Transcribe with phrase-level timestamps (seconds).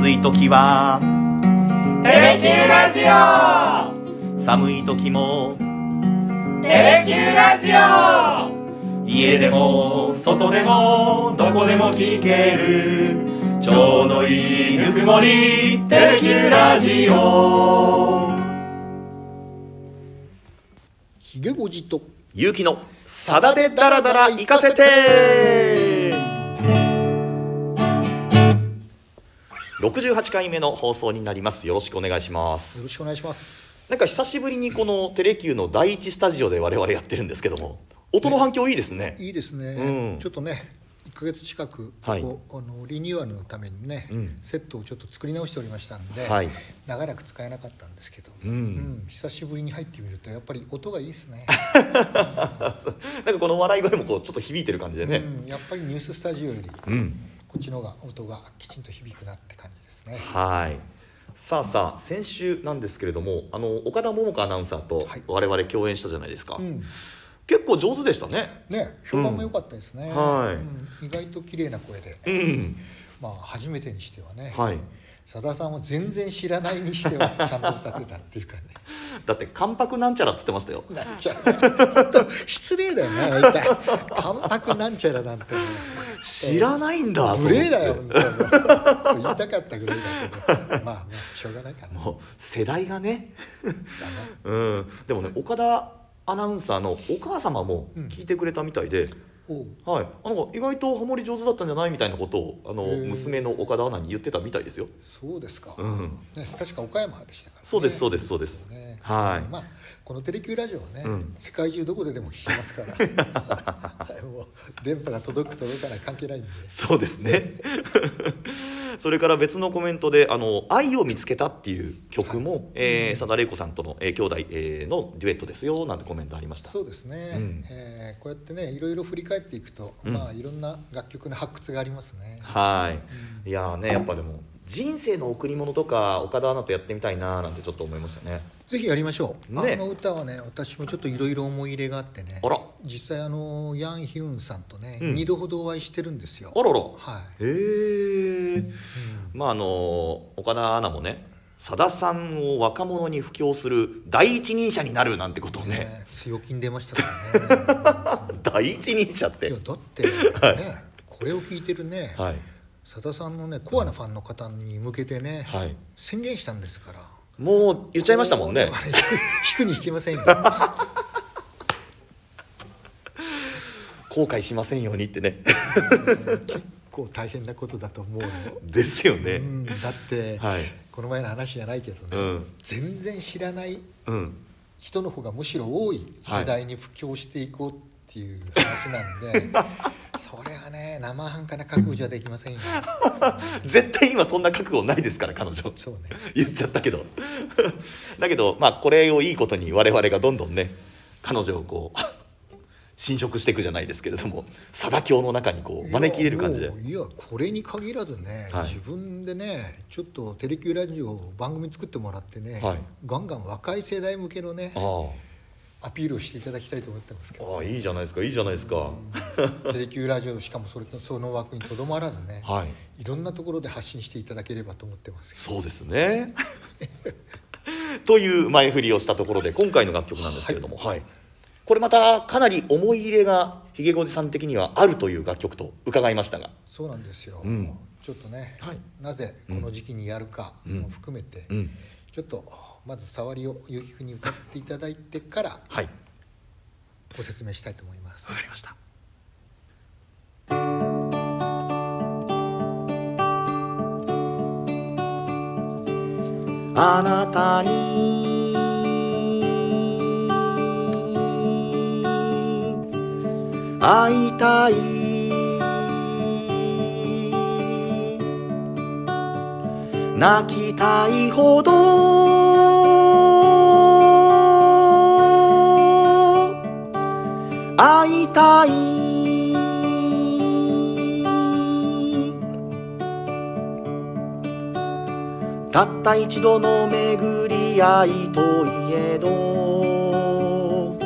[0.00, 0.98] 暑い時は
[2.02, 4.40] テレキューラジオ。
[4.42, 5.58] 寒い時も
[6.62, 9.06] テレキューラジオ。
[9.06, 13.26] 家でも外でもどこでも聞ける
[13.60, 18.30] ちょうどいいぬくもりテレキューラジオ。
[21.18, 22.00] ひげごじと
[22.34, 25.59] 勇気のさだでダラダラ行かせて
[29.80, 31.66] 68回目の放送になります。
[31.66, 32.76] よろしくお願いします。
[32.76, 33.78] よろしくお願いします。
[33.88, 37.80] なんか久しぶりにこのテレキューの第一スタジオで我々やってるんですけども
[38.12, 39.16] 音の反響いいですね。
[39.18, 40.18] いいですね、うん。
[40.18, 40.70] ちょっとね
[41.08, 42.20] 1ヶ月近く、はい。
[42.20, 44.38] こうあのリニューアルのためにね、うん。
[44.42, 46.50] セットをちょっと作り直しておりましたんで、はい。
[46.86, 49.04] 長らく使えなかったんですけど、うん。
[49.08, 55.16] 久しぶりに入ってみるとやっぱり音がいいですね、 なんかこの笑い声もこうちょっと響いてる感じでね。
[55.16, 60.16] うん、やっぱりニューススタジオより、うん、こっちの方が音がきちんと響くなって感じですね。
[60.16, 60.78] はい。
[61.34, 65.22] さあさあ先週なんですけれどもあの岡田桃佳アナウンサーとはい。
[65.26, 66.80] 我々共演したじゃないですか、うん。
[67.48, 68.46] 結構上手でしたね。
[68.68, 70.16] ね評判も良かったですね、うん。
[70.16, 70.54] はい。
[70.54, 70.88] うん。
[71.02, 72.76] 意外と綺麗な声で、うん。
[73.20, 74.78] まあ初めてにしてはね、はい
[75.30, 78.62] さださんを全然知らないにしては ちゃんと歌ってたっていうかね。
[79.24, 80.82] だって関白なんちゃらっつってましたよ。
[80.90, 83.68] なっちゃう本当失礼だよね大体。
[84.16, 85.60] 関白なんちゃらなんてね。
[86.20, 89.98] 知らないんだ無礼だよ本当に言いたかったぐらい
[90.48, 92.00] だけどまあまあしょうがないかな。
[92.00, 93.32] もう世代がね。
[93.62, 93.76] だね
[94.42, 94.92] うん。
[95.06, 95.92] でもね岡田
[96.26, 99.08] アナウンサーのお母様も聞いてくれたみたいで、おう
[99.84, 104.86] はい、あなんか意外とハモリ上手だったんじゃないみたいなことをあの娘の岡田アナに言ってたみたいですよ。
[105.00, 106.18] そうですか、うん。
[106.36, 108.68] ね、確か岡山でしたから、ね、そうですそうですそうです。
[108.68, 108.98] ね。
[109.02, 109.50] はい。
[109.50, 109.64] まあ
[110.04, 111.34] このテレキューラジオはね、うん。
[111.38, 112.94] 世界中どこででも聞けますから。
[112.94, 114.46] はいもう
[114.84, 116.48] 電波が届く届かない関係ないんで。
[116.68, 117.54] そうですね
[119.00, 126.68] それから別のコメントで「あの愛を見つけた」っていう曲も、えー佐田玲子さんとの、えー兄弟、えーのデュエットですよなんてコメントありました。
[126.68, 127.64] そうですね、うん。
[127.70, 130.12] えーこうやってねいろいろ振り返っていくと、うん。
[130.12, 132.38] まあいろんな楽曲の発掘がありますね。
[132.42, 132.92] は
[133.46, 138.40] い、いやーねやっぱでも人生の贈り物とか岡田アナとやってみたいなーなんてちょっと思いましたね。
[138.66, 139.72] ぜひやりましょう、ね。
[139.72, 142.40] あの歌はね私もちょっといろいろ思い入れがあってね。
[142.40, 142.60] あら。
[142.84, 145.14] 実際あのヤン・ヒュンさんとね、うん。
[145.16, 146.52] 二度ほどお会いしてるんですよ。
[146.54, 146.78] あらら。
[146.78, 146.94] は
[147.40, 147.44] い。
[147.44, 148.66] へえ
[149.34, 151.26] まああのー岡田アナもね
[151.58, 155.78] さださんを若者に布教する第一人者になるなんてことをね。
[155.78, 157.02] ね強気に出ましたか
[158.04, 158.34] らね。
[158.44, 159.48] 第一人者って。
[159.48, 160.56] いやだってはい。
[160.58, 162.36] ね、これを聞いてるねはい
[162.90, 165.76] さださんのねコアなファンの方に向けてね、はい。
[165.94, 166.98] 宣言したんですから。
[167.38, 168.68] もう言っちゃいましたもんね。
[169.56, 170.22] 引くに引けませんよ。
[174.10, 175.40] 後悔しませんようにってね。
[176.48, 178.28] 結構大変なことだと思うよ、
[178.64, 179.34] ですよね。
[179.34, 179.76] うん、だっ
[180.08, 180.64] て、はい。
[180.90, 182.44] この前の話じゃないけどね、うん。
[182.60, 184.36] 全然知らないうん。
[184.80, 187.74] 人の方がむしろ多い世代に布教していこうっ
[188.12, 189.60] ていう話なんで、
[190.18, 192.60] それはね生半可な覚悟じゃできませんよ。
[193.64, 195.72] 絶対今そんな覚悟ないですから彼女。
[195.76, 196.00] そうね。
[196.34, 197.04] 言っちゃったけど。
[198.18, 200.70] だけどまあこれをいいことに我々がどんどんね
[201.22, 201.98] 彼女をこう
[202.96, 206.70] 侵食していくじゃないですけれども貞教の中にこう招き入れる感じで。
[206.82, 208.62] いやこれに限らずね、はい。
[208.64, 212.78] 自分でねちょっとテレキューラジオ番組作ってもらってね、はい。
[213.06, 215.06] ガンガン若い世代向けのねあ
[215.82, 217.54] アピールをしていただきたいと思ってますけど。
[217.54, 218.92] あああいいじゃないですかいいじゃないですか
[219.48, 223.02] テレキューラジオしかもそれその枠にとどまらずね、はい。
[223.02, 225.34] いろんなところで発信していただければと思ってます。
[225.36, 226.34] そうですね。
[228.06, 231.02] という前振りをしたところで今回の楽曲なんですけれども、はい。
[231.64, 236.50] これまたかなり思い入れがひげごじさん的にはあるという楽曲と伺いましたが。
[236.64, 237.78] そうなんですよ、うん。
[238.02, 238.78] ちょっとね、はい。
[239.00, 241.70] なぜこの時期にやるかも含めて、うん。
[242.10, 242.44] ちょっと
[242.86, 245.88] まず触りをゆうきくんに歌っていただいてからはい。
[247.16, 248.30] ご説明したいと思います。
[248.30, 248.79] わかりました
[256.82, 258.54] あなたに。
[263.80, 264.74] 会いたい。
[270.18, 271.70] 泣きたいほど。
[277.76, 278.89] 会いたい。
[285.72, 290.96] たった一度の巡り合いといえど。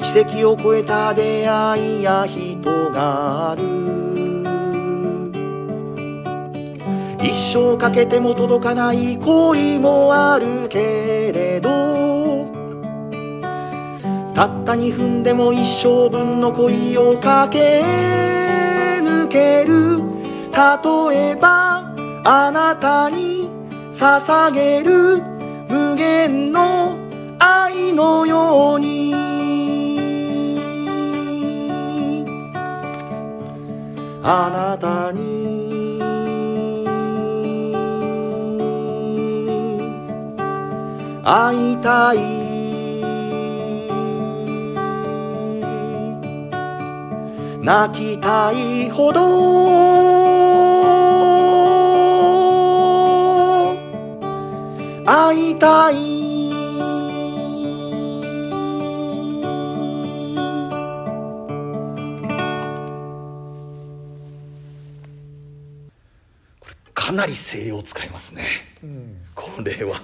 [0.00, 3.62] 奇跡を超えた出会いや人がある。
[7.22, 11.70] 一生かけても届かない恋もあるけれど。
[14.34, 17.84] たった2分でも一生分の恋を駆け
[19.00, 20.00] 抜ける。
[20.50, 21.69] 例えば
[22.22, 23.48] あなたに
[23.92, 25.22] 捧げる
[25.68, 26.98] 無限の
[27.38, 29.14] 愛のように。
[34.22, 35.98] あなたに。
[41.24, 42.18] 会いたい。
[47.62, 50.39] 泣きたいほど。
[55.12, 55.94] 会いたい。
[66.60, 68.44] これかなり声量を使いますね。
[68.84, 70.00] うん、これは。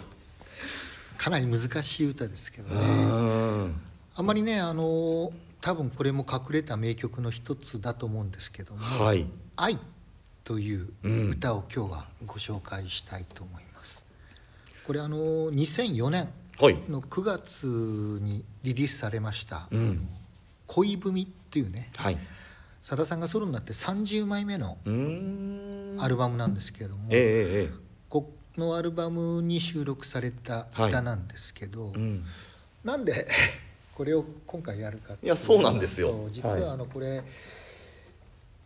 [1.17, 3.81] かなり難しい歌ですけどうねん。
[4.17, 9.05] あまりねあの多分これも隠れた名曲の一つだと思うんですけども。
[9.05, 9.25] はい
[9.55, 9.79] 「愛」
[10.43, 13.66] といううん歌を今日はご紹介したいと思います。
[14.87, 15.17] これあの
[15.51, 16.29] 2004年
[16.59, 16.79] はい。
[16.89, 17.67] の9月
[18.23, 20.09] にリリースされましたうん
[20.67, 22.19] 「恋文」っていうねはい。
[22.83, 24.79] さださんがソロになって30枚目の
[25.99, 27.23] アルバムなんですけれども、えええ
[27.65, 27.71] ええ
[28.09, 32.25] このアルバムに収録された歌なんですけど、えうん。
[32.85, 33.27] なんで
[33.93, 36.29] これを今回やるかっていやそうなんですよ。
[36.31, 37.25] 実はあのこれ、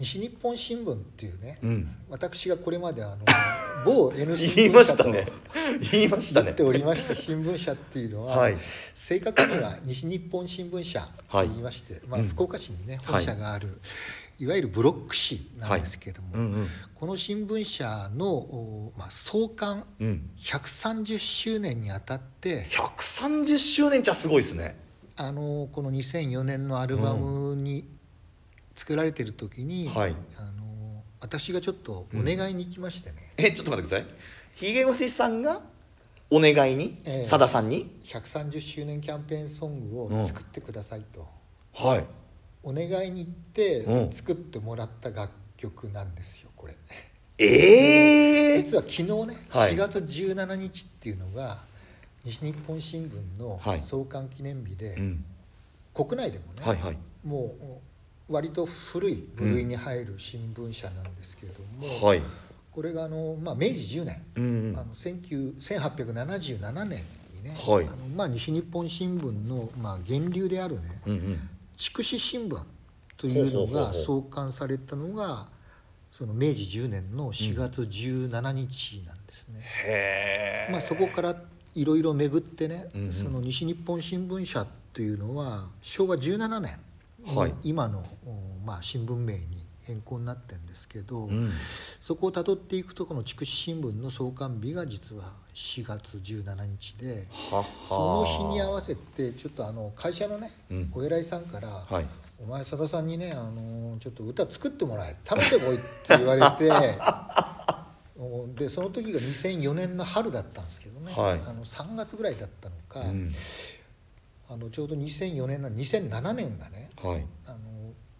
[0.00, 1.96] 西日本新聞っていうね、うん。
[2.08, 3.18] 私がこれまであの
[3.84, 5.04] 某 N 新聞社と
[5.92, 6.44] 言いましたね。
[6.46, 8.56] 言っておりました新聞社っていうのは、はい。
[8.94, 12.28] 正確には西日本新聞社と言いまして、まあ、うん。
[12.28, 13.06] 福岡市にねはい。
[13.06, 13.68] 本社がある、
[14.38, 16.68] い、わゆるブロック紙なんですけども、うんうん。
[16.94, 20.30] この新聞社の、おまあ、創刊うん。
[20.38, 24.76] 130周年にあたって130周年じゃすごいですね。
[25.16, 27.84] あのこの2004年のアルバムに
[28.80, 30.12] 作られてる時に、はい。
[30.38, 34.06] あの私がちょっとお願いに行きましてね、えちょっと待ってください。
[34.54, 35.60] ひげおじさんが
[36.30, 36.96] お願いに？
[37.04, 37.26] ええ。
[37.28, 40.20] さださんに？130周年キャンペーンソングうん。
[40.20, 41.28] を作ってくださいと、
[41.74, 42.06] はい。
[42.62, 44.10] お願いに行ってうん。
[44.10, 46.74] 作ってもらった楽曲なんですよこれ。
[47.36, 49.12] ええ実は昨日ね、
[49.50, 49.72] はい。
[49.74, 51.58] 4月17日っていうのが
[52.24, 53.82] 西日本新聞のはい。
[53.82, 55.24] 創刊記念日で、うん。
[55.92, 56.98] 国内でもね、はいはい。
[57.24, 57.89] もう
[58.30, 62.22] 割と古い部類に入る新聞社なんですけれども、はい。
[62.70, 67.86] これがあの、まあ、明治10年、うんあの19 1877年にね、はい。
[67.86, 71.48] あのまあ、西日本新聞の、まあ、源流であるねうんうん。
[71.76, 72.56] 筑紫新聞
[73.16, 75.48] というのが創刊されたのが
[76.12, 79.60] その明治10年の4月17日なんですね。
[79.84, 80.72] へえ。
[80.72, 81.34] まあ、そこから
[81.74, 83.12] いろいろ巡ってね、うんうん。
[83.12, 86.89] その西日本新聞社というのは昭和17年に
[87.26, 87.54] はい。
[87.62, 91.50] 今の、おまあ、新聞名に変更になってるんですけど、うん。
[92.00, 95.24] そこをたどっていくとこの筑紫新聞の創刊日が実は
[95.54, 97.26] 4月17日で
[97.82, 100.90] その日に合わせてちょっとあの会社のね、うん。
[100.94, 102.06] お偉いさんから「はい。
[102.42, 105.84] お前さださんにねあのちょっと歌作ってもらえ頼んでこい」って
[106.16, 106.70] 言われて
[108.18, 111.40] おでその時が2004年の春だったんですけどね、はい。
[111.46, 113.32] あの3月ぐらいだったのか、うん
[114.52, 117.24] あのちょうど2004年の2007年がねはい。
[117.46, 117.58] あの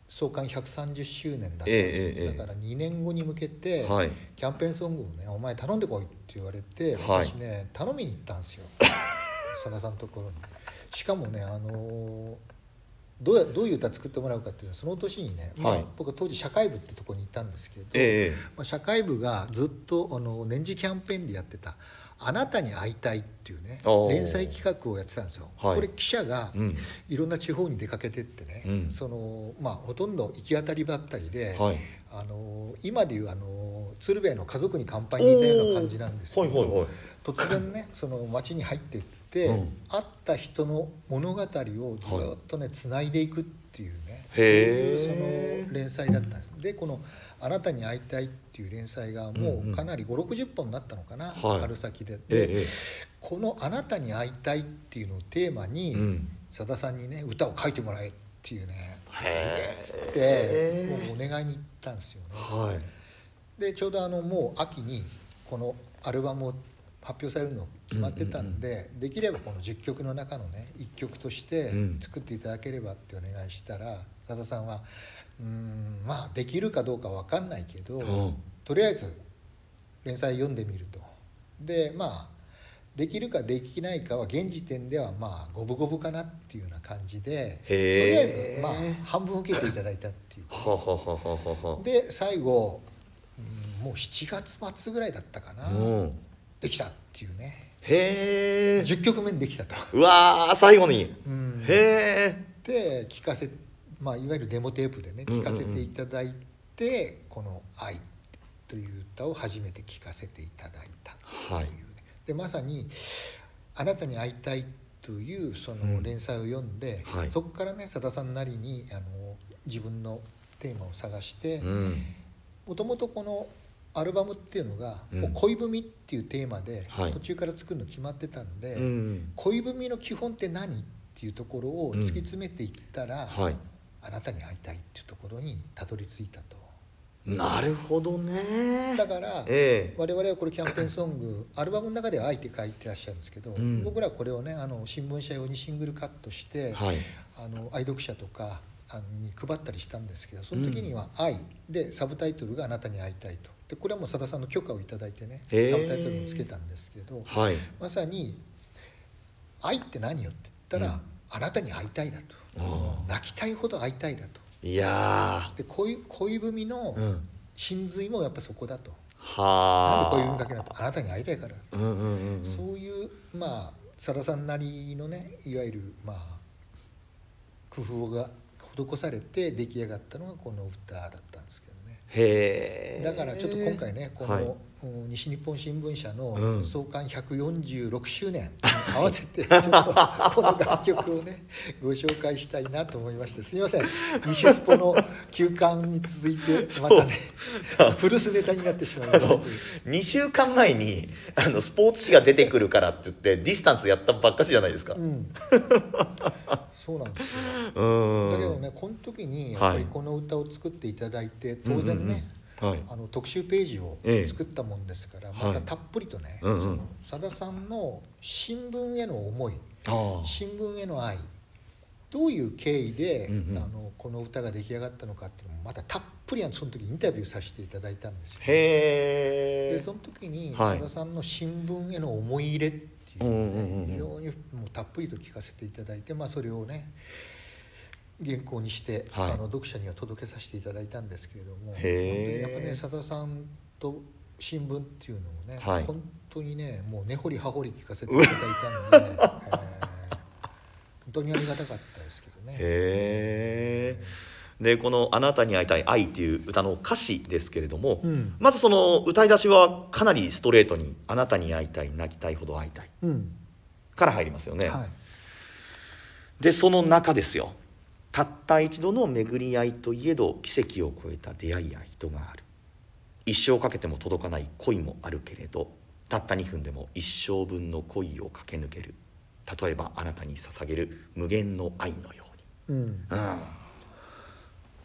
[0.07, 4.11] 創刊130周年だったんですよ、だから2年後に向けて、はい。
[4.35, 7.27] キャンペーンソングをね「お前頼んでこい」って言われて、はい。
[7.27, 8.67] 私ね頼みに行ったんですよ。
[9.63, 10.37] さださんのところに。
[10.93, 12.39] しかもねあの
[13.23, 15.87] どうやどういう歌作ってもらうかっていうとその年にね、まあはい。
[15.97, 18.37] 僕は当時社会部ってとこにいたんですけど、ええ。
[18.57, 21.77] まあ、社会部がずっとあの年次キャンペーンでやってた
[22.23, 25.51] 「あなたに会いたい」っていうね連載企画をやってたんですよ。
[25.57, 25.75] はい。
[25.77, 26.77] これ記者がうん。
[27.09, 28.91] いろんな地方に出かけてってね、うん。
[28.91, 31.79] そのまあ、ほとんど行き当たりばったりで、はい。
[32.13, 36.89] あの今でいうあの鶴瓶の「家族に乾杯」に似たような感じなんですけど、はいはいはい。
[37.25, 39.57] 突然ね その町に入っていって、うん。
[39.89, 45.11] 会った人の物語をずっとねつないでいくっていうね、そういうそ
[45.69, 46.51] の連載だったんです。
[46.61, 47.01] でこの
[47.41, 51.61] 「あなたに会いたい」っていう連載がもうかなり560本になったのかな、はい。
[51.61, 52.17] 春先で。
[52.17, 52.67] で、えええ。
[53.21, 56.29] この「あなたに会いたい」っていうのをテーマにうん。
[56.51, 59.81] さだ、さんにね歌を書いてもらえっていうねへー。
[59.81, 62.27] つってもうお願いに行ったんですよね。
[62.31, 63.61] はい。
[63.61, 65.05] でちょうどあのもう秋に
[65.49, 66.55] このアルバムを
[67.03, 71.97] 発表されるの決まってたんで、できればこの10曲の中のね1曲としてうん。
[71.99, 74.83] 作っていただければってお願いしたらさださんは
[75.41, 78.35] 「うーんまあできるかどうかわかんないけど、うん。
[78.65, 79.19] とりあえず
[80.05, 81.01] 連載読んでみると。
[81.61, 82.29] でまあ
[82.97, 88.73] できるかできないかは現時点ではまあ五分五分かなっていうような感じでとりあえずまあ
[89.05, 91.85] 半分受けていただいたっていう。
[91.85, 92.83] で最後、
[93.39, 96.13] うんもう7月末ぐらいだったかな、うん
[96.61, 97.71] できたっていうね。
[97.83, 98.81] へえ。
[98.83, 99.75] 10曲目にできたと。
[99.95, 101.17] うわー最後に。
[101.27, 101.65] うん。
[101.67, 102.45] へえ。
[102.63, 103.49] で聞かせ、
[104.01, 105.47] まあ、いわゆるデモテープでねうんうんうん。
[105.47, 106.35] 聞かせていただい
[106.77, 108.01] て、この「愛」
[108.69, 111.15] という歌を初めて聞かせていただいた
[111.49, 111.77] というね、
[112.27, 112.89] でまさに
[113.75, 114.67] 「あなたに会いたい」
[115.03, 117.31] というその連載を読んで、はい。
[117.31, 119.37] そこからねさださんなりにあの
[119.67, 120.21] 自分の
[120.59, 122.05] テーマを探してうん。
[122.67, 123.47] もともとこの
[123.93, 125.33] アルバムっていうのが「うん。
[125.33, 127.13] 恋文」っていうテーマではい。
[127.13, 133.57] 途中から作るの決まってたんで、うん恋文の基本って何っていうところを突き詰めていったら、はい。
[134.03, 136.57] あなたに会いたいっていうところにたどり着いたと。
[137.27, 138.97] なるほどね。
[138.97, 139.95] だからええ。
[139.99, 143.85] 我々はこれキャンペーンソングアルバムの中では「愛」って書いてらっしゃるんですけど、うん。
[143.85, 146.97] 僕らはこれをねあの新聞社用にシングルカットして、はい。
[147.37, 157.55] あの愛読者とかあのに配ったりしたんですけどその時には「愛」でサブタイトルが「あなたに会いたいと」でこれはもうさださんの許可をいただいてねサブタイトルもつけたんですけどはい。
[157.79, 158.37] まさに
[159.63, 161.01] 「愛って何よ?」って言ったら、うん
[161.33, 162.35] あなたに会いたいだと。
[162.59, 164.41] あ泣きたいほど会いたいだと。
[164.65, 166.97] いやで恋恋文の
[167.55, 172.45] 真髄もやっぱそこだと、はあなんで恋文かけなとあなたに会いたいからだと、うんうんうんうん。
[172.45, 176.39] そういうまあさださんなりのねいわゆるまあ
[177.71, 178.29] 工夫が
[178.77, 181.70] 施されて出来上がったのがこの歌だったんですけど。
[181.70, 181.70] ね
[182.11, 184.57] へえだからちょっと今回ねこの、
[185.09, 186.17] 西日本新聞社うん。
[186.17, 188.51] の創刊146周年に
[188.97, 189.71] 合わせてちょっと
[190.35, 191.45] この楽曲をね
[191.83, 193.89] ご紹介したいなと思いましてすみません。
[194.27, 194.97] 西スポの
[195.31, 197.17] 休刊に続いてまたね
[197.99, 199.29] 古巣ネタになってしまいました。
[199.29, 199.43] けど
[199.87, 204.95] 2週間前にあのスポーツ紙が出てくるからって言ってディスタンスやったばっかしじゃないですか。
[204.95, 205.33] うん、
[206.71, 207.39] そうなんですよ。
[207.75, 208.31] うん。
[208.31, 212.15] だけどねこの時にやっぱりこの歌を作っていただいて当然ね、うんうん。
[212.15, 212.83] うんはい。
[212.89, 214.27] あの特集ページをええ。
[214.27, 215.39] 作ったもんですから、はい。
[215.49, 216.61] またたっぷりとね、うんうん。
[216.61, 219.55] そのさださんの新聞への思い
[220.23, 221.19] 新聞への愛
[222.11, 223.59] どういう経緯で、うんうん。
[223.59, 228.41] あのこの歌が出来上がったのかっていうのもまたたっぷりその時インタビューさせていただいたんですよ。
[228.47, 230.79] でその時にはい。
[230.79, 232.83] さださんの新聞への思い入れってい
[233.21, 233.87] うのをね、うんうんうんうん。
[233.87, 234.33] 非常にも
[234.67, 236.91] うたっぷりと聞かせていただいて、まあ、それをね
[238.25, 239.33] 原稿にして、はい。
[239.33, 243.45] あの読者には届けさせていただいたんですけれども本当にやっぱねさださん
[243.79, 244.03] と
[244.39, 245.85] 新聞っていうのをね、はい。
[245.85, 248.35] 本当にねもう根掘り葉掘り聞かせていただい
[248.91, 249.31] たので、えー
[251.13, 252.53] 本当にありがたかったですけどね。
[252.53, 254.05] へえ
[254.61, 258.37] でこの「あなたに会いたい愛」っていう歌の歌詞ですけれども、うん。
[258.39, 263.33] まずその歌い出しはかなりストレートに「あなたに会いたい泣きたいほど会いたいうん」
[263.97, 264.89] から入りますよね、はい。
[266.43, 267.55] でその中ですよ
[268.13, 272.43] たった一度の巡り合いといえど奇跡を超えた出会いや人がある。
[273.27, 275.71] 一生かけても届かない恋もあるけれど
[276.09, 278.95] たった2分でも一生分の恋を駆け抜ける。
[279.61, 282.25] 例えばあなたに捧げる無限の愛のよ
[282.71, 282.87] うんうに、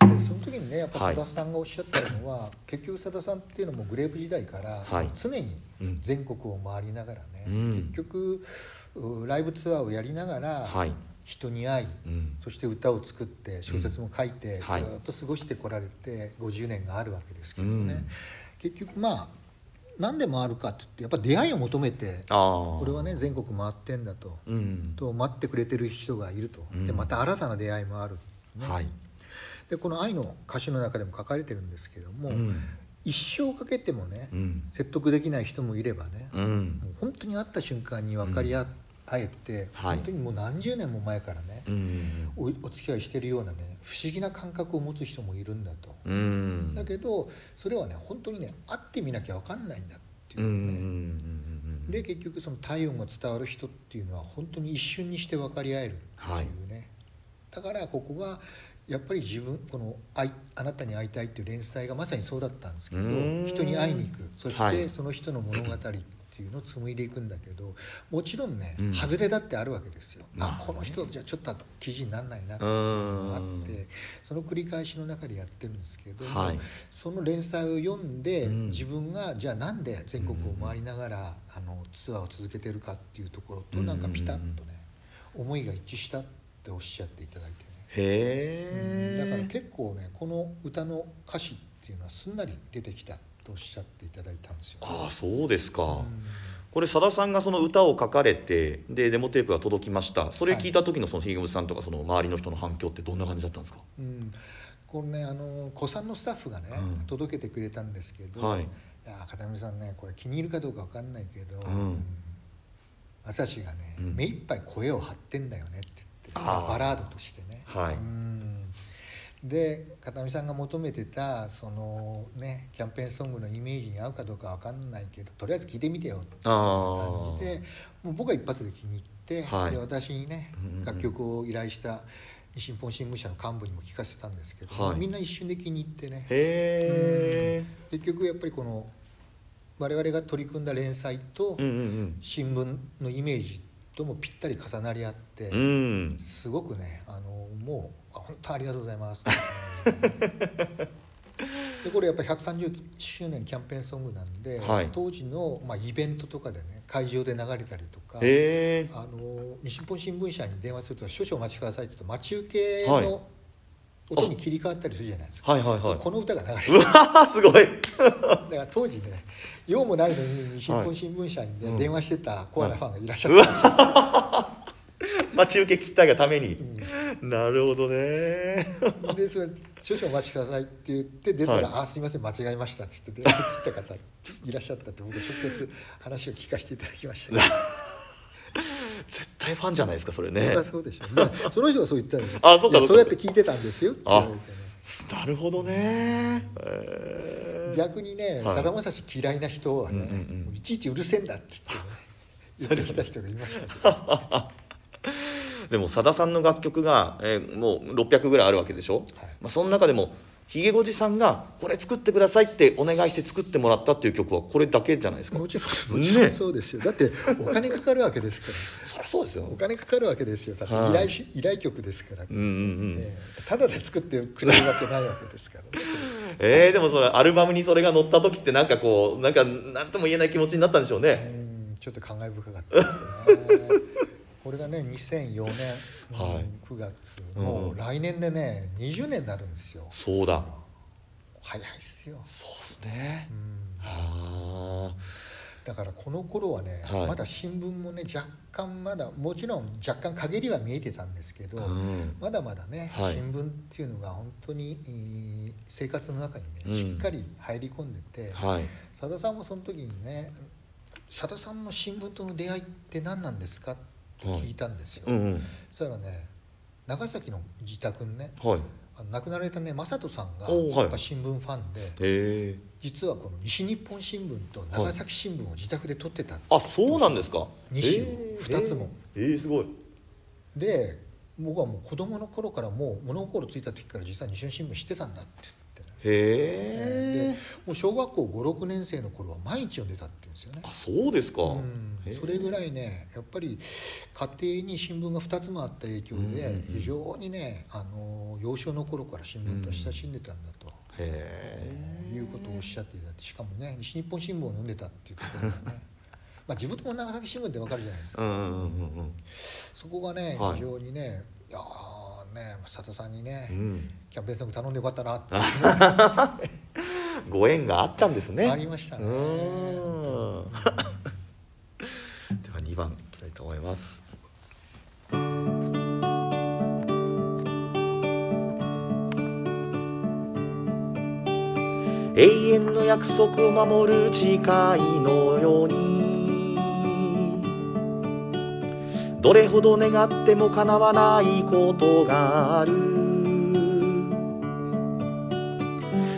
[0.04, 0.18] うん。
[0.18, 5.10] でその時にねやっぱはいさんがおっしゃったのは、結局さださんっていうのもグレープ時代から、はい。
[5.14, 6.02] 常にうん。
[6.02, 7.72] 全国を回りながらね、うん。
[7.94, 8.44] 結局
[8.96, 10.92] うライブツアーをやりながら、はい
[11.26, 12.38] 人に会い、うん。
[12.44, 14.82] そして歌を作って小説も書いて、はい。
[14.84, 18.08] ずっと過ごしてこられて50年があるわけですけどね、うん。
[18.60, 19.28] 結局まあ
[19.98, 24.38] 何でもあるかって言ってやっぱ出会いを求めてこれはね全国回ってんだと。
[24.46, 24.94] うん。
[24.96, 26.86] と待ってくれてる人がいると、うん。
[26.86, 28.20] でまた新たな出会いもある、
[28.56, 28.68] ね。
[28.68, 28.88] はい、
[29.68, 32.56] でこの「愛」の歌詞の中でも書かれてるんですけども、うん。
[33.04, 34.64] 一生かけてもね、うん。
[34.74, 36.30] 説得できない人もいればね、
[37.00, 38.66] 本当に会った瞬間に分かり合,、
[39.14, 39.98] えて、はい。
[39.98, 42.32] 本当にもう何十年も前からね、うん。
[42.36, 46.74] おお付き合いしてるようなね不思議な感覚を持つ人もいるんだと、うん。
[46.74, 50.72] だけどそれはね本当にね会ってみなきゃ分かんないんだっていうね、うんう
[51.52, 55.96] んで結局その体温が伝わる人っていうのは本当に一瞬にして分かり合えるっ
[56.38, 56.90] ていうね、
[57.52, 58.40] だからここが
[58.88, 63.04] やっぱり自分この愛「あなたに会いたい」っていう連載がまさにそうだったんですけど
[63.46, 64.30] 人に会いに行く。
[64.38, 64.78] そしはい。
[64.78, 65.88] てその人の物語って
[66.42, 67.76] いうのを紡いでいくんだけど
[68.12, 68.94] もちろんね、うん。
[68.94, 70.26] 外れだってあるわけですよ。
[70.36, 73.88] まああこの人じゃちょっと記事にならないなってういうのがあんって
[74.24, 76.60] その繰り返しの中でやってるんですけども、はい。
[76.90, 78.66] その連載を読んで、うん。
[78.68, 84.82] 自分がじゃあなんで全国を回りながら、あのツアーを続けてるかっていうところとなんかピタッとね、
[85.34, 86.26] 思いが一致したっ
[86.64, 93.16] ておっしゃっていただいてね、へえだから結構ねこの歌の歌詞っていうのはすんなり出てきた。
[93.16, 96.26] ってとおっしゃっていただいたんですよ、ああそうですか、うん。
[96.72, 100.32] これさださんがその歌を書かれてでデモテープが届きました。
[100.32, 103.80] それ聞いた時のそのひげむさんとかその周りの人の反響ってどんな感じだったんですか？
[104.00, 104.32] うん、
[104.88, 107.06] これねあの古参のスタッフがね、うん。
[107.06, 108.64] 届けてくれたんですけど、はい。
[108.64, 108.66] い
[109.06, 112.04] や片見さんねこれ気に入るかどうかわかんないけど、うん。
[113.24, 114.16] 朝志がね、うん。
[114.16, 116.66] 目いっぱい声を張ってんだよねって言って、あ。
[116.68, 117.62] バラードとしてね。
[117.66, 117.94] はい。
[117.94, 118.65] うん
[119.48, 127.62] で片見さんが求めてたそのねキャンペーンソングのイメージに合うかどうかわかんないけどとりあえず聞いてみてよっていう感じで
[128.04, 129.72] もう僕は一発で気に入って、はい。
[129.72, 130.86] で私にねうんうんうん。
[130.86, 132.02] 楽曲を依頼した
[132.56, 135.00] 日本新聞社の幹部にも聞かせたんですけど、はい。
[135.00, 136.26] みんな一瞬で気に入ってね。
[137.92, 138.88] 結局やっぱりこの
[139.78, 141.58] 我々が取り組んだ連載と
[142.22, 143.62] 新聞のイメージ
[143.96, 145.52] ともぴったり重なり合って、
[146.18, 147.30] すごくねあの
[147.66, 149.26] もうあ本当ありがとうございます。
[151.84, 154.90] でこれやっぱり130周年キャンペーンソングなんで、はい。
[154.92, 158.90] 当時の、まあ、イベントとかでね会場で流れたりとかへえ。
[158.94, 163.06] あの日本新聞社に電話すると「少々お待ちください」って言うと待ち受けはい。
[163.06, 163.28] の
[164.08, 165.94] 音に切り替わったりするじゃないですか、はいはいはい。
[165.96, 167.54] でこの歌が流れてうわーすごい。
[167.98, 169.26] だから当時ね
[169.68, 171.78] 用もないのに日本新聞社にね、うん。
[171.78, 174.55] 電話してたコアなファンがいらっしゃったらしいですよ、
[175.36, 176.58] 待ち受け切ったがために、
[177.22, 178.66] なるほどね。
[179.16, 179.50] でそれ
[179.84, 181.82] 「少々お待ちください」って言って出たら「はい。
[181.84, 183.32] あすいません間違えました」っつって電話
[183.64, 184.00] 切った方い
[184.52, 187.34] らっしゃったって僕直接話を聞かせていただきました。
[187.34, 187.42] け ど
[189.08, 190.46] 絶対ファンじゃないですかそれね。
[190.46, 191.32] そりゃそうでしょうね。
[191.54, 192.40] その人がそう言ったんですよ。
[192.48, 194.40] あそうかそうやって聞いてたんですよって言われてね。
[195.12, 196.48] なるほどね。
[196.68, 197.76] へー。
[197.76, 198.56] 逆にねはい。
[198.56, 200.56] さだまさし嫌いな人はね、うんうんうん。
[200.56, 201.80] いちいちうるせえんだっつってね
[202.60, 204.65] 言ってきた人がいましたけど
[205.70, 209.06] でもさださんの楽曲が、えーもう600ぐらいあるわけでしょ、はい。
[209.42, 210.14] まあ、その中でも
[210.48, 215.40] ひげごじさんがこれ作ってくださいってお願いして作ってもらったっていう曲はこれだけじゃないですか？
[215.40, 216.28] もちろんもちろね。
[216.28, 218.54] んそうですよ、だってお金かかるわけですから。
[218.88, 219.50] そりゃそうですよ。
[219.52, 220.56] お金かかるわけですよ。
[220.68, 220.90] はい。
[220.92, 223.42] 依頼し依頼曲ですから、うんうんうん、ええ。
[223.48, 225.64] ただで作ってくれるわけないわけですから。
[225.80, 225.86] ね
[226.38, 231.34] えー、でもそれアルバムにそれが載った時ってなんかこうなんか何とも言えない気持ちになったんでしょうね。
[231.34, 231.76] うん。
[231.80, 233.75] ちょっと感慨深かったですね
[234.46, 235.72] これがね2004年、
[236.12, 236.44] はい。
[236.44, 239.88] うん9月もう来年でね20年になるんですよ。
[239.90, 240.46] そうだ。
[241.42, 243.28] 早いっすよ、そうですね。
[243.32, 243.68] うん。
[243.82, 244.96] あ
[245.64, 247.08] だからこの頃はね、はい。
[247.08, 252.16] まだ新聞もね若干まだもちろん若干陰りは見えてたんですけど、あうん。
[252.20, 253.16] まだまだね、はい。
[253.16, 256.72] 新聞っていうのが本当にえー生活の中にね、うん。
[256.72, 258.66] しっかり入り込んでてはい。
[258.94, 260.32] さださんもその時にね
[261.10, 265.04] 「さださんの新聞との出会いって何なんですか?」って聞いたんですよ。
[265.08, 265.42] うんうん。
[265.72, 266.30] そしたらね
[266.88, 268.60] 長崎の自宅にねはい。
[268.98, 277.46] あの亡くなられたね正人さんがやっぱ新聞ファンで、へえ実はこの西日本新聞と長崎新聞を自宅で撮ってた、あそうなんですか？
[277.72, 278.42] 西をえー。
[278.42, 278.88] 二つも。
[279.16, 279.66] えー、えーすごい。
[280.56, 280.98] で
[281.38, 285.50] 僕はもう子供の頃からもう物心ついた時から実は西日本新聞知ってたんだって
[286.06, 290.62] へえでもう小学校56年生の頃は毎日読んでたって言うんですよね。
[290.64, 292.14] あそうですか、うん。
[292.14, 293.60] それぐらいねやっぱり
[294.14, 294.30] 家
[294.62, 305.62] 庭に新聞が2つもあった影響でん非常にねあの幼少の頃から新聞と親しんでたんだと、いうことをおっしゃっていただいてしかもね西日本新聞を読んでたっていうところがね
[306.48, 308.70] まあ自分とも長崎新聞ってわかるじゃないですか、
[309.74, 310.54] そこがねはい。
[310.54, 311.95] 非常にね、い、やー
[312.36, 313.90] ね佐田さんにね、うん。
[314.10, 315.22] キャンペーンソング頼んでよかったなっ
[316.38, 316.52] て。
[317.30, 318.52] ご縁があったんですね。
[318.52, 319.06] ありましたね。
[319.06, 319.16] では
[322.60, 324.04] 2番いきたいと思います。
[332.18, 335.95] 永遠の約束を守る誓いのように
[339.26, 342.74] どれほど願っても叶わないことがある。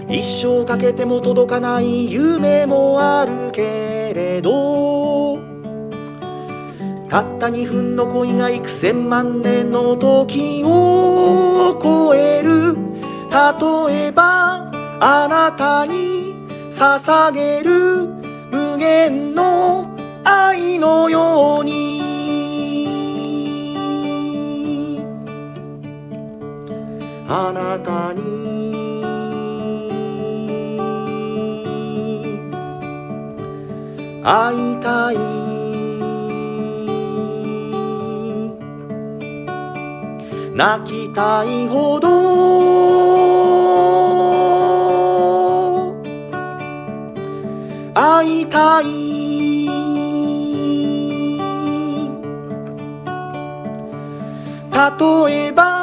[0.10, 5.40] 一生かけても届かない夢もあるけれど
[7.10, 12.76] たった2分の恋が幾千万年の時を超える。
[13.32, 16.36] 例えばあなたに
[16.72, 18.08] 捧げる
[18.52, 21.87] 無限の愛のように。
[27.30, 28.22] あなたに。
[34.24, 35.18] 会いたい。
[40.56, 42.08] 泣きたいほど。
[47.94, 48.86] 会いたい。
[55.28, 55.77] 例えば。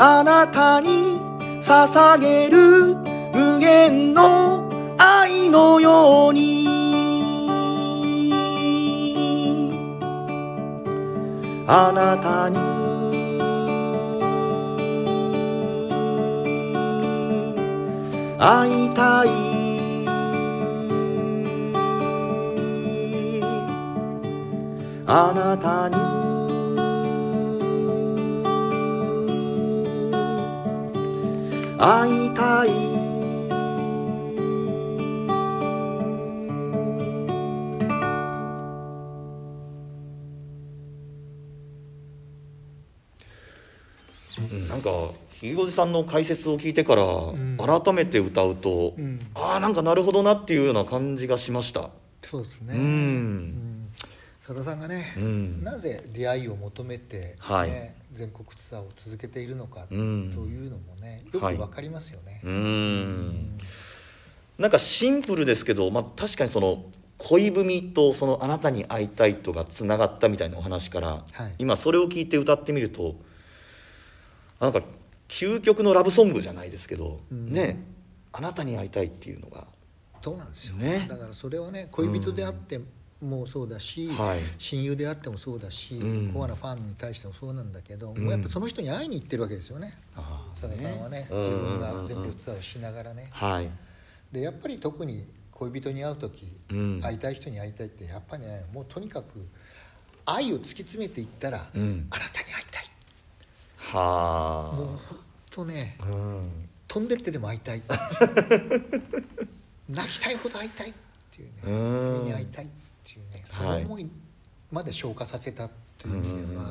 [0.00, 1.18] あなたに
[1.60, 2.94] 捧げる
[3.34, 6.68] 無限の愛のように。
[11.66, 12.56] あなたに。
[18.38, 19.28] 会いたい。
[25.08, 26.17] あなたに。
[31.78, 32.68] 会いたい。
[32.68, 32.72] う
[44.54, 44.90] んなんか
[45.32, 47.56] ひげごじさんの解説を聞いてからん。
[47.58, 49.20] 改めて歌うと、うん。
[49.34, 51.90] ああなんかなるほどなっていうような感じがしました。
[52.22, 53.77] そうですね、うん
[54.48, 55.62] うん佐田さんがね、うん。
[55.62, 57.94] なぜ出会いを求めて、ねはい。
[58.12, 60.30] 全国ツアーを続けているのかとうん。
[60.30, 62.40] いうのもねよくはいわかりますよね。
[62.42, 63.58] うーん。
[64.58, 66.84] なんかシンプルですけど、まあ、確かにその
[67.18, 71.54] 恋文とそのあなたに会いたいとがつながったみたいなお話から、はい。
[71.58, 73.16] 今それを聞いて歌ってみると
[74.60, 74.82] あなんか
[75.28, 77.52] 究極のラブソングじゃないですけど、うん。
[77.52, 77.84] ね
[78.32, 79.66] あなたに会いたいっていうのが。
[80.20, 81.06] そうなんですよ、ね。
[81.08, 82.80] だからそれはね恋人であって
[83.20, 84.40] もそうだし、はい。
[84.58, 86.32] 親友であってもそうだし、うん。
[86.32, 88.22] コアなファンに対してもそうなんだけど、うん。
[88.22, 89.92] もうやっぱその人に会いに行ってるわけですよね。
[90.54, 93.28] 佐田さんはねうん自分が全国ツアーをしながらね。
[93.32, 93.70] はい。
[94.32, 97.00] でやっぱり特に恋人に会う時、うん。
[97.00, 99.46] 会いたい人に会いたいってやっぱりねもうとにかく
[100.24, 102.06] 愛を突き詰めていったら、うん。
[102.10, 102.84] あなたに会いたい。
[103.78, 104.98] はもう本
[105.50, 106.50] 当ねあうん。
[106.86, 107.82] 飛んでってでも会いたい。
[109.88, 110.94] 泣きたいほど会いたいっ
[111.32, 111.52] ていうね。
[111.64, 112.16] うん。
[112.18, 114.08] 君に会いたいっていうねその思い
[114.70, 115.68] まで消化させた
[115.98, 116.70] という意味では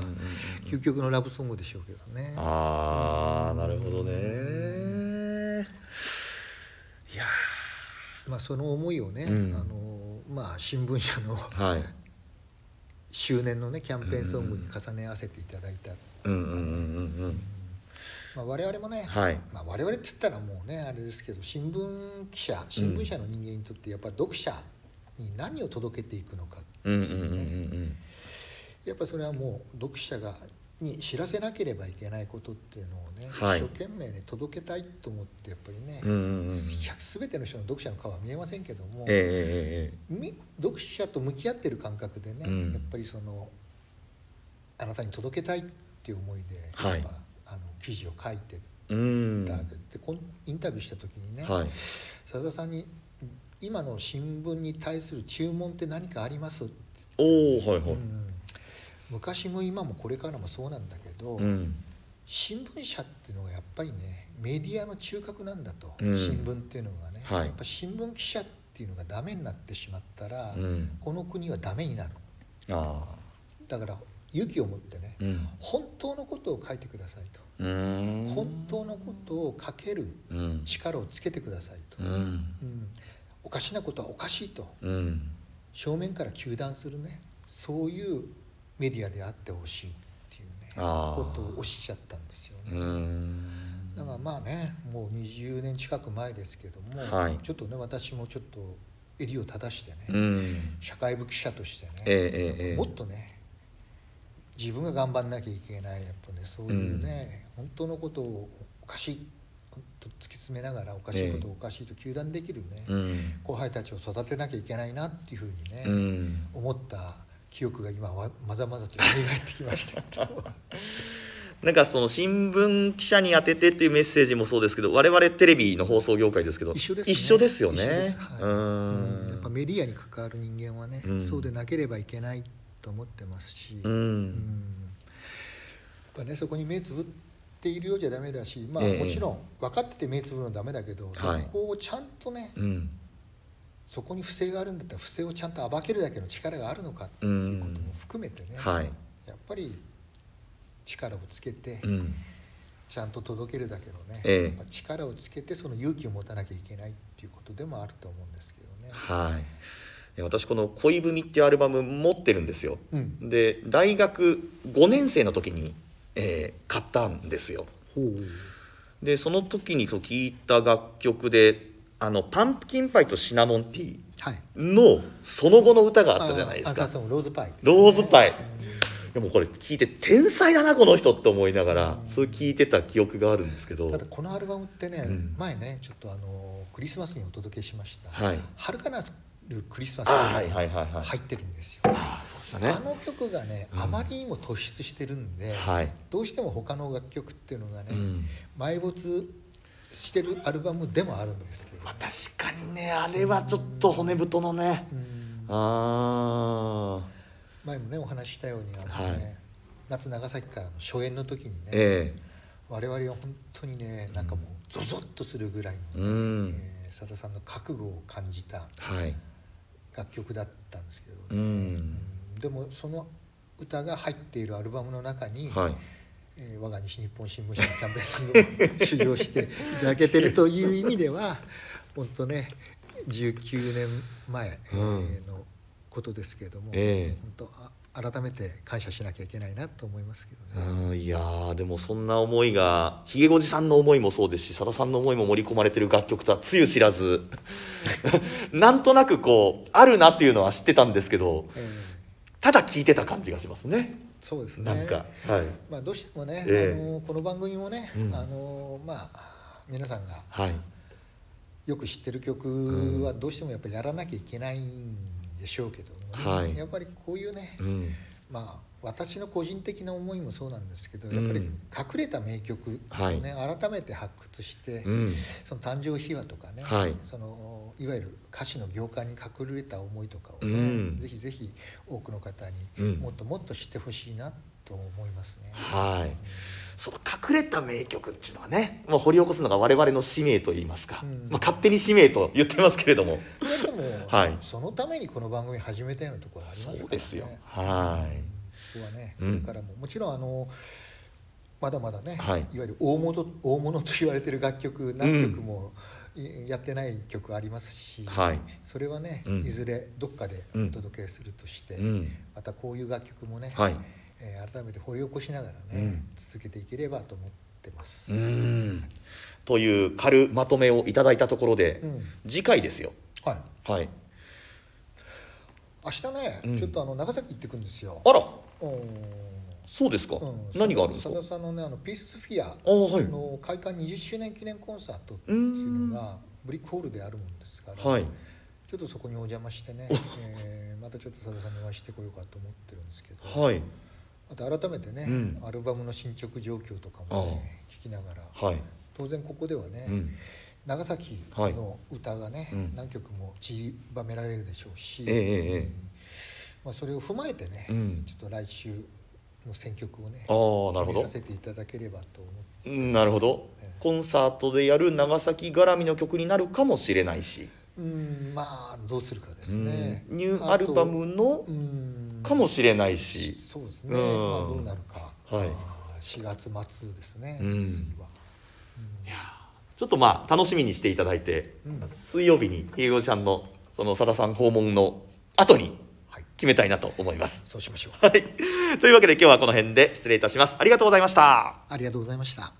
[0.65, 2.33] 究極のラブソングでしょうけどね。
[2.37, 5.65] ああなるほどね。
[7.13, 7.25] いや
[8.27, 9.55] まあその思いをね、うん。
[9.55, 11.83] あのまあ新聞社のーはい。
[13.11, 15.93] 周年のねキャンペーンソングに重ね合わせていただいた、
[16.25, 17.39] うんうんうんうんうん。
[18.35, 19.39] まあ、我々もね、はい。
[19.51, 24.53] まあ、我々って言ったらもうねあれですけど新聞記者新聞社の人間にとってやっぱ読者
[25.17, 27.95] に何を届けていくのかってうんいううんね、
[28.85, 30.33] やっぱそれはもう読者が
[30.79, 33.59] に知らせなければいけないことっていうのをね、はい。
[33.59, 36.53] 一生懸命ね届けたいと思ってやっぱりね、うんうんうんうん。
[36.53, 39.07] 全ての人の読者の顔は見えませんけども、
[40.61, 42.73] 読者と向き合ってる感覚でね、うん。
[42.73, 43.49] やっぱりその
[44.77, 45.63] あなたに届けたいっ
[46.03, 46.91] ていう思いで、はい。
[46.91, 47.09] やっぱ
[47.47, 49.45] あの記事を書いてえうん。
[49.47, 49.63] た、で
[50.45, 51.67] インタビューした時にね、はい。
[51.67, 52.87] 佐田さんに
[53.59, 56.65] 「今の新聞に対する注文って何かあります?」
[57.17, 57.91] おおはいはい。
[57.93, 58.33] うん。
[59.09, 61.75] 昔も今もこれからもそうなんだけど、うん。
[62.25, 66.17] 新聞社っていうのはやっぱりねメディアの中核なんだと、うん。
[66.17, 67.47] 新聞っていうのがね、はい。
[67.47, 70.97] やっぱ新聞記者っていうのがダメになってしまったら、うん。
[70.99, 72.11] この国はダメになる。
[72.69, 73.15] あ
[73.67, 73.97] だから
[74.33, 75.17] 勇気を持ってね、
[75.57, 80.61] 本当のことを書いてくださいと、本当のことを書けるうん。
[80.65, 82.13] 力をつけてくださいと、うん。
[82.13, 82.93] うん
[83.47, 84.67] おかしなことはおかしいと。
[84.81, 85.21] うん。
[85.71, 87.21] 正面から糾弾するね。
[87.45, 88.25] そういう
[88.77, 89.93] メディアであってほしいっ
[90.29, 90.73] ていうね。
[90.75, 92.77] ことをおっしゃったんですようね。
[92.77, 93.95] ん。
[93.95, 97.37] だからまあねもう20年近く前ですけども、はい。
[97.41, 98.59] ちょっとね私もちょっと
[99.17, 100.75] 襟を正してね、うん。
[100.81, 103.39] 社会部記者としてね、ええもっとね
[104.57, 108.49] 自分が頑張んなきゃいけないやっぱねそういうね、本当のことを
[108.81, 109.27] おかしい
[109.99, 113.39] と突き詰めながらおかしいことをおかしいと糾弾できるね、うん。
[113.43, 116.47] 後輩たちを育てなきゃいけないなっていうふうにね、うん。
[116.53, 117.15] 思った
[117.49, 120.29] 記憶が今はまざまざと蘇ってきました
[121.63, 127.13] なんかその新聞記者に当ててっていうメッセージもそうですけど我々テレビの放送業界ですけど一緒ですね。
[127.13, 128.15] 一緒ですよね。
[128.17, 129.31] はい。
[129.31, 131.21] やっぱメディアに関わる人間はね、うん。
[131.21, 132.43] そうでなければいけない
[132.81, 134.25] と思ってますし、ううんん。
[134.27, 134.35] やっ
[136.13, 137.26] ぱね、そこに目つぶって
[137.65, 139.03] いるようじゃダメだし、まあ、ええ。
[139.03, 141.41] もちろん分かってて目つぶるのはダメだけど、はい。
[141.43, 142.89] そこをちゃんとねうん。
[143.85, 148.85] そこに不正があるんだったら不正をちゃんと暴けるだけの力があるのかっていうことも含めてね、はい。
[149.25, 149.81] やっぱり
[150.85, 152.13] 力をつけて、うん。
[152.89, 154.43] ちゃんと届けるだけのね、ええ。
[154.43, 158.91] やっぱ力をつけてその勇気を持たなきゃいけないっていうことでもあると思うんですけどね。
[158.91, 160.21] はい。
[160.21, 162.79] 私この「恋文」っていうアルバム持ってるんですよ。
[162.91, 165.75] うん、で大学5年生の時に、
[166.17, 167.65] えー買ったんですよ。
[169.01, 176.83] でその時に聴いた楽曲であのパンプキンパイとシナモンティーのその後の歌があったじゃないですか。
[176.83, 178.33] あそうそうローズパイね、ローズパイ。
[179.13, 183.89] でもこれ聞いて天才だなこの人って思いながらそれ聞いてた記憶があるんですけど。
[183.89, 185.35] ただこのアルバムってね、うん。
[185.37, 188.39] 前ねちょっとあのクリスマスにお届けしました「はい。
[188.57, 189.01] 遥かな
[189.47, 191.81] るクリスマス」入ってるんですよ。
[191.85, 192.23] あ
[192.79, 195.91] の曲がね、あまりにも突出してるんで、はい。
[196.09, 198.25] どうしても他の楽曲っていうのがね、うん。
[198.57, 199.29] 埋没
[199.91, 204.87] してるアルバムでもあるんですけど、まあ確かにねあれはちょっと骨太のね。
[204.91, 205.45] うん。
[205.49, 207.07] ああ
[207.65, 209.37] 前もねお話ししたようにあの、ねはい。
[209.89, 212.15] 夏長崎からの初演の時にね、え
[212.69, 216.55] 我々は本当にねなんかもうゾゾッとするぐらいえの、うん。
[216.55, 219.13] えーさださんの覚悟を感じたはい
[219.97, 221.75] 楽曲だったんですけど、ううん。
[221.75, 221.99] ん
[222.39, 223.07] でもその
[223.59, 225.75] 歌が入っているアルバムの中に、はい。
[226.39, 229.47] えー我が西日本新聞社のキャンペーンさんを修行してい
[229.79, 231.39] ただけてるという意味では
[231.95, 232.47] 本当ね
[233.07, 234.59] 19年前、
[235.27, 235.45] の
[235.89, 237.17] ことですけれども、ええ。
[237.21, 240.67] 本当あ改めて感謝しなきゃいけないなと思いますけどね。
[240.89, 247.27] うんいやーでもそんな思いがひげごじさんの思いもそうですしさださんの思いも盛り込まれてる楽曲とはつゆ知らず
[248.53, 251.87] なんとなくこうあるなっていうのは知ってたんですけどえー
[252.39, 253.99] ただ聞いてた感じがしますね。
[254.21, 254.65] そうですね。
[254.73, 255.45] なんかはい。
[255.71, 256.73] まあ、どうしてもね、ええ。
[256.73, 258.15] あのこの番組もね、うん。
[258.15, 259.09] あのまあ
[259.67, 260.53] 皆さんがはい。
[261.65, 264.95] よく知ってる曲はどうしてもやっぱりやらなきゃいけないん
[265.37, 266.57] でしょうけども、はい。
[266.57, 267.93] やっぱりこういうね、うん。
[268.29, 275.13] まあ私の個人的な思いもそうなんですけどやっぱりうん隠れた名曲をね、改めて発掘して、うん。
[275.43, 276.95] その誕生秘話とかね、はい。
[277.03, 280.97] そのいわゆる歌詞の行間に隠れた思いとかをね、うん。
[280.97, 281.53] ぜひぜひ
[281.87, 282.91] 多くの方うん。
[282.91, 284.31] にもっともっと知ってほしいな
[284.67, 285.49] と思いますね。
[285.53, 286.11] はい。
[286.77, 291.27] その隠れた名曲っていうのはね、まあ、掘り起こすのが我々の使命といいますか、うん。
[291.29, 293.09] まあ、勝手に使命と言ってますけれども。
[293.11, 294.37] でも、 はい。
[294.41, 296.79] そそのためにこの番組始めたようなところありますからね。
[296.79, 297.25] そうですよ。
[297.45, 298.37] はい。
[298.73, 299.41] そこはね、うん。
[299.41, 299.73] これからも。
[299.75, 300.47] もちろんあの
[301.59, 302.41] まだまだね、はい。
[302.41, 305.73] い、わゆる大物大物と言われてる楽曲何曲も
[306.15, 308.39] いやってない曲ありますし、はい。
[308.61, 309.39] それはね、うん。
[309.39, 312.15] いずれどっかでお届けするとして、うん。
[312.35, 313.75] またこういう楽曲もね、はい
[314.19, 316.07] えー改めて掘り起こしながらね、うん。
[316.15, 318.13] 続けていければと思ってます。
[318.13, 318.89] うん。
[319.45, 322.05] という軽まとめをいただいたところで、うん。
[322.27, 322.93] 次回ですよ。
[323.23, 323.33] は
[323.67, 323.71] い。
[323.71, 323.89] はい。
[325.83, 326.57] 明日ね、うん。
[326.57, 328.01] ちょっとあの長崎行ってくんですよ。
[328.05, 328.19] あら。
[328.19, 329.27] うん。
[329.67, 330.49] そうですか、うん。
[330.59, 338.05] 何があるんですさかださんのねあのピースフィアの開館20周年記念コンサートっていうのがブリックホールであるもんですから、はい。
[338.65, 339.87] ちょっとそこにお邪魔してね、
[340.19, 343.61] えーまたちょっとさださんにお会いしてこようかと思ってるんですけど、はい
[344.29, 345.41] また改めてね、うん。
[345.45, 348.61] アルバムの進捗状況とかもね聞きながらはい。
[348.93, 350.09] 当然ここではね、うん。
[350.65, 352.75] 長崎の歌がね、うん。
[352.75, 355.69] 何曲も散りばめられるでしょうし、ええええええ。
[356.65, 358.03] まあ、それを踏まえてね、うん。
[358.05, 358.83] ちょっと来週
[359.47, 360.85] の選曲をねああなるほど。
[360.85, 363.49] 決めさせていただければと思ってうんなるほど。
[363.61, 363.73] ええ。
[363.79, 370.17] コンサートでやる長崎絡みの曲になるかもしれないし、うんまあどうするかですね、うん。
[370.17, 371.86] ニューアルバムのうん
[372.27, 374.31] かもしれないし、そうですね、うん。
[374.31, 375.47] まあどうなるか、はい。
[375.47, 377.71] あー4月末ですね、うん。
[377.71, 378.07] 次は、
[379.05, 381.89] いやーちょっとまあ楽しみにしていただいて、うん。
[382.11, 385.01] 水曜日にひげごちゃんのそのさださん訪問の
[385.35, 386.25] 後にはい。
[386.35, 387.43] 決めたいなと思います。
[387.45, 388.05] そうしましょう。
[388.05, 388.23] はい、
[388.79, 390.55] というわけで今日はこの辺で失礼いたします。
[390.59, 391.55] ありがとうございました。
[391.69, 392.56] ありがとうございました